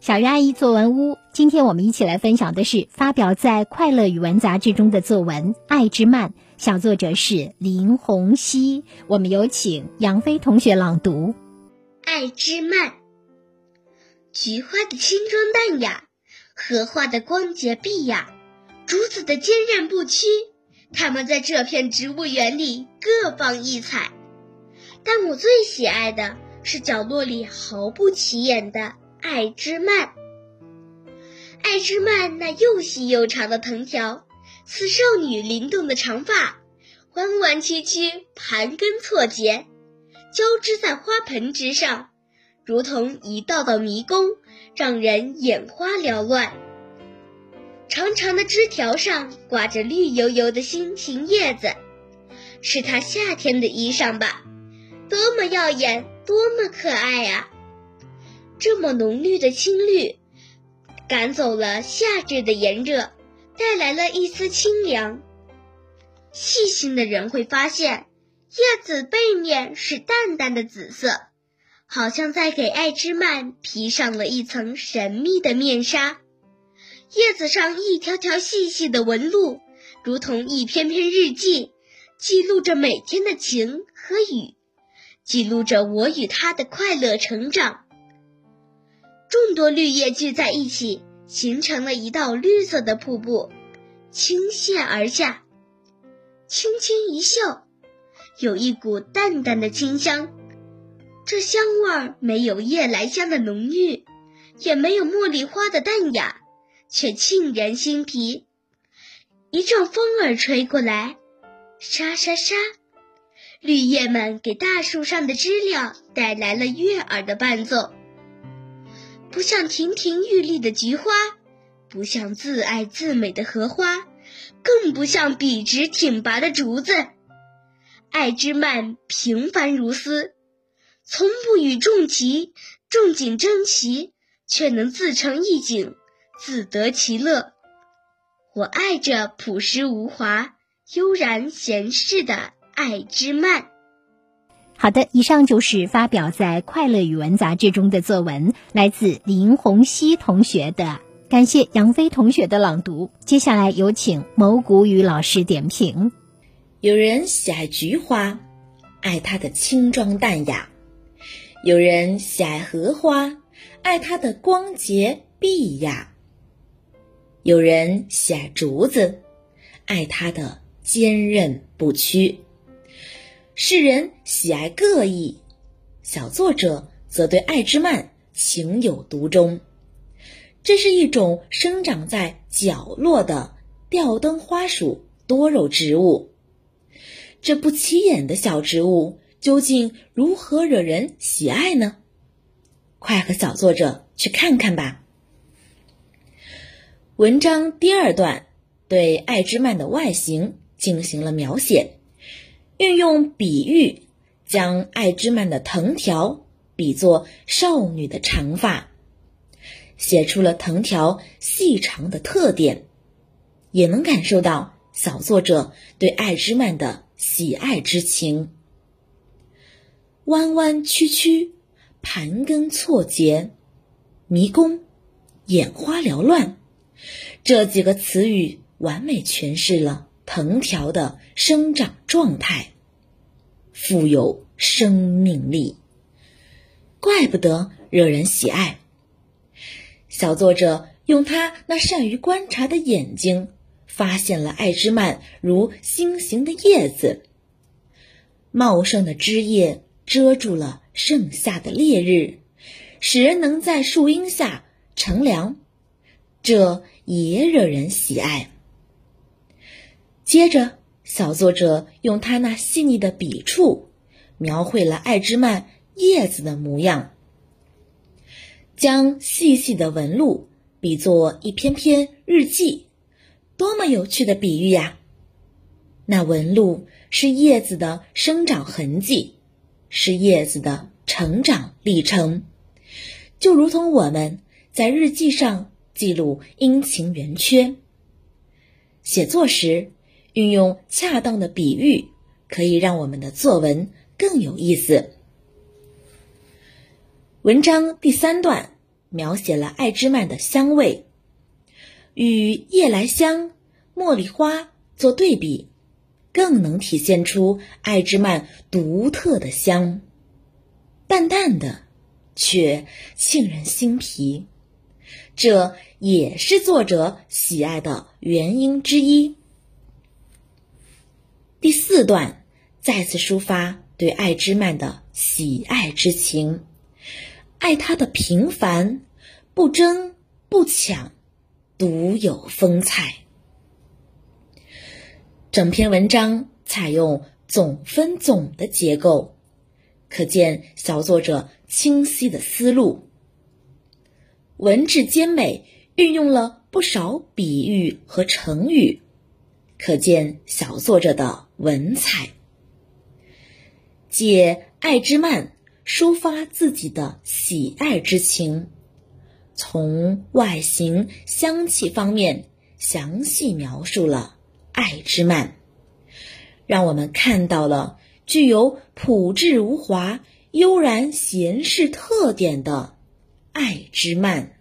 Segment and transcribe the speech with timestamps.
[0.00, 8.84] 小鱼阿姨作文屋，今天我们一起来分享的是发表在《快乐语文》杂志中的作文《爱之曼》，小作者是林鸿熙。
[9.08, 11.10] 我们有请杨飞同学朗读
[12.02, 12.88] 《爱之曼》。
[14.32, 16.04] 菊花的轻装淡雅，
[16.56, 18.30] 荷花的光洁碧雅，
[18.86, 20.26] 竹子的坚韧不屈，
[20.94, 24.10] 它们在这片植物园里各放异彩。
[25.04, 28.94] 但我最喜爱的是角落里毫不起眼的。
[29.22, 30.10] 爱之曼，
[31.62, 34.26] 爱之曼那又细又长的藤条，
[34.64, 36.58] 似少女灵动的长发，
[37.14, 38.00] 弯弯曲曲，
[38.34, 39.66] 盘根错节，
[40.32, 42.08] 交织在花盆之上，
[42.64, 44.24] 如同一道道迷宫，
[44.74, 46.52] 让人眼花缭乱。
[47.88, 51.74] 长长的枝条上挂着绿油油的心形叶子，
[52.62, 54.42] 是它夏天的衣裳吧？
[55.10, 57.49] 多么耀眼，多么可爱啊！
[58.60, 60.18] 这么浓绿的青绿，
[61.08, 63.10] 赶走了夏至的炎热，
[63.56, 65.22] 带来了一丝清凉。
[66.30, 68.06] 细心的人会发现，
[68.50, 71.08] 叶子背面是淡淡的紫色，
[71.86, 76.20] 好像在给爱之曼披上了一层神秘的面纱。
[77.14, 79.58] 叶子上一条条细细的纹路，
[80.04, 81.72] 如同一篇篇日记，
[82.18, 84.54] 记录着每天的晴和雨，
[85.24, 87.86] 记录着我与他的快乐成长。
[89.30, 93.52] 众多绿叶聚在一起，形成了一道绿色的瀑布，
[94.10, 95.44] 倾泻而下。
[96.48, 97.62] 轻轻一嗅，
[98.40, 100.32] 有一股淡淡的清香。
[101.24, 104.04] 这香味儿没有夜来香的浓郁，
[104.58, 106.40] 也没有茉莉花的淡雅，
[106.88, 108.46] 却沁人心脾。
[109.52, 111.18] 一阵风儿吹过来，
[111.78, 112.56] 沙沙沙，
[113.60, 117.92] 绿叶们给大树上的知了带来了悦耳的伴奏。
[119.30, 121.04] 不像亭亭玉立的菊花，
[121.88, 124.06] 不像自爱自美的荷花，
[124.62, 126.92] 更不像笔直挺拔的竹子。
[128.10, 130.34] 爱之曼平凡如斯，
[131.04, 132.52] 从不与众奇
[132.88, 134.12] 众景争奇，
[134.48, 135.94] 却能自成一景，
[136.40, 137.52] 自得其乐。
[138.52, 140.56] 我爱着朴实无华、
[140.94, 143.69] 悠然闲适的爱之曼。
[144.82, 151.00] 好的，以上就是发表在《快乐语文》杂志中的作文，来自林鸿熙同学的。
[151.28, 153.10] 感谢杨飞同学的朗读。
[153.26, 156.12] 接下来有请牟谷雨老师点评。
[156.80, 158.40] 有人喜爱菊花，
[159.02, 160.70] 爱它的清装淡雅；
[161.62, 163.36] 有人喜爱荷花，
[163.82, 166.08] 爱它的光洁碧雅；
[167.42, 169.20] 有人喜爱竹子，
[169.84, 172.38] 爱它的坚韧不屈。
[173.62, 175.36] 世人喜爱各异，
[176.02, 179.60] 小作者则对爱之曼情有独钟。
[180.62, 183.54] 这是一种生长在角落的
[183.90, 186.30] 吊灯花属多肉植物。
[187.42, 191.98] 这不起眼的小植物究竟如何惹人喜爱呢？
[192.98, 195.04] 快和小作者去看看吧。
[197.16, 198.46] 文章第二段
[198.88, 201.98] 对爱之曼的外形进行了描写。
[202.80, 204.04] 运用比喻，
[204.46, 206.46] 将艾之曼的藤条
[206.76, 208.88] 比作少女的长发，
[209.98, 212.86] 写出了藤条细长的特点，
[213.70, 218.48] 也能感受到小作者对艾之曼的喜爱之情。
[220.24, 221.52] 弯弯曲曲，
[222.00, 223.50] 盘根错节，
[224.26, 224.80] 迷宫，
[225.44, 226.56] 眼花缭乱，
[227.44, 230.06] 这几个词语完美诠释了。
[230.32, 232.68] 藤条的生长状态
[233.72, 235.74] 富有生命力，
[237.00, 238.78] 怪不得惹人喜爱。
[240.08, 243.48] 小作者用他那善于观察的眼睛，
[243.88, 247.24] 发现了爱之曼如心形的叶子，
[248.52, 252.38] 茂盛的枝叶遮住了盛夏的烈日，
[253.00, 254.64] 使人能在树荫下
[254.94, 255.56] 乘凉，
[256.40, 258.52] 这也惹人喜爱。
[260.30, 263.88] 接着，小作者用他那细腻的笔触，
[264.38, 267.10] 描绘了艾之曼叶子的模样，
[268.76, 270.46] 将细细的纹路
[270.78, 272.86] 比作一篇篇日记，
[273.56, 275.00] 多么有趣的比喻呀！
[276.06, 279.34] 那纹路是叶子的生长痕迹，
[279.88, 282.44] 是叶子的成长历程，
[283.40, 284.38] 就如同我们
[284.70, 287.74] 在日记上记录阴晴圆缺，
[289.02, 289.90] 写作时。
[290.32, 292.06] 运用恰当的比喻，
[292.48, 295.10] 可以让我们的作文更有意思。
[297.42, 298.76] 文章第三段
[299.08, 301.06] 描写了爱之曼的香味，
[302.14, 303.50] 与夜来香、
[303.94, 305.68] 茉莉花做对比，
[306.32, 310.02] 更能体现出爱之曼独特的香，
[311.06, 311.80] 淡淡的，
[312.36, 312.86] 却
[313.16, 314.46] 沁人心脾。
[315.34, 319.36] 这也是作者喜爱的原因之一。
[321.60, 322.46] 第四段
[322.80, 326.64] 再次抒发对爱之曼的喜爱之情，
[327.58, 329.02] 爱他的平凡、
[329.52, 330.14] 不争
[330.48, 331.12] 不抢、
[331.76, 333.14] 独有风采。
[335.52, 339.36] 整篇文章采用总分总的结构，
[340.08, 343.10] 可见小作者清晰的思路。
[344.56, 349.02] 文质兼美，运用了不少比喻和成语。
[349.82, 352.28] 可见小作者的文采，
[354.10, 355.56] 借爱之曼
[355.86, 358.68] 抒发自己的喜爱之情，
[359.54, 364.36] 从外形、香气方面详细描述了
[364.72, 365.56] 爱之曼，
[366.66, 367.96] 让我们看到了
[368.26, 372.98] 具有朴质无华、悠然闲适特点的
[373.52, 374.59] 爱之曼。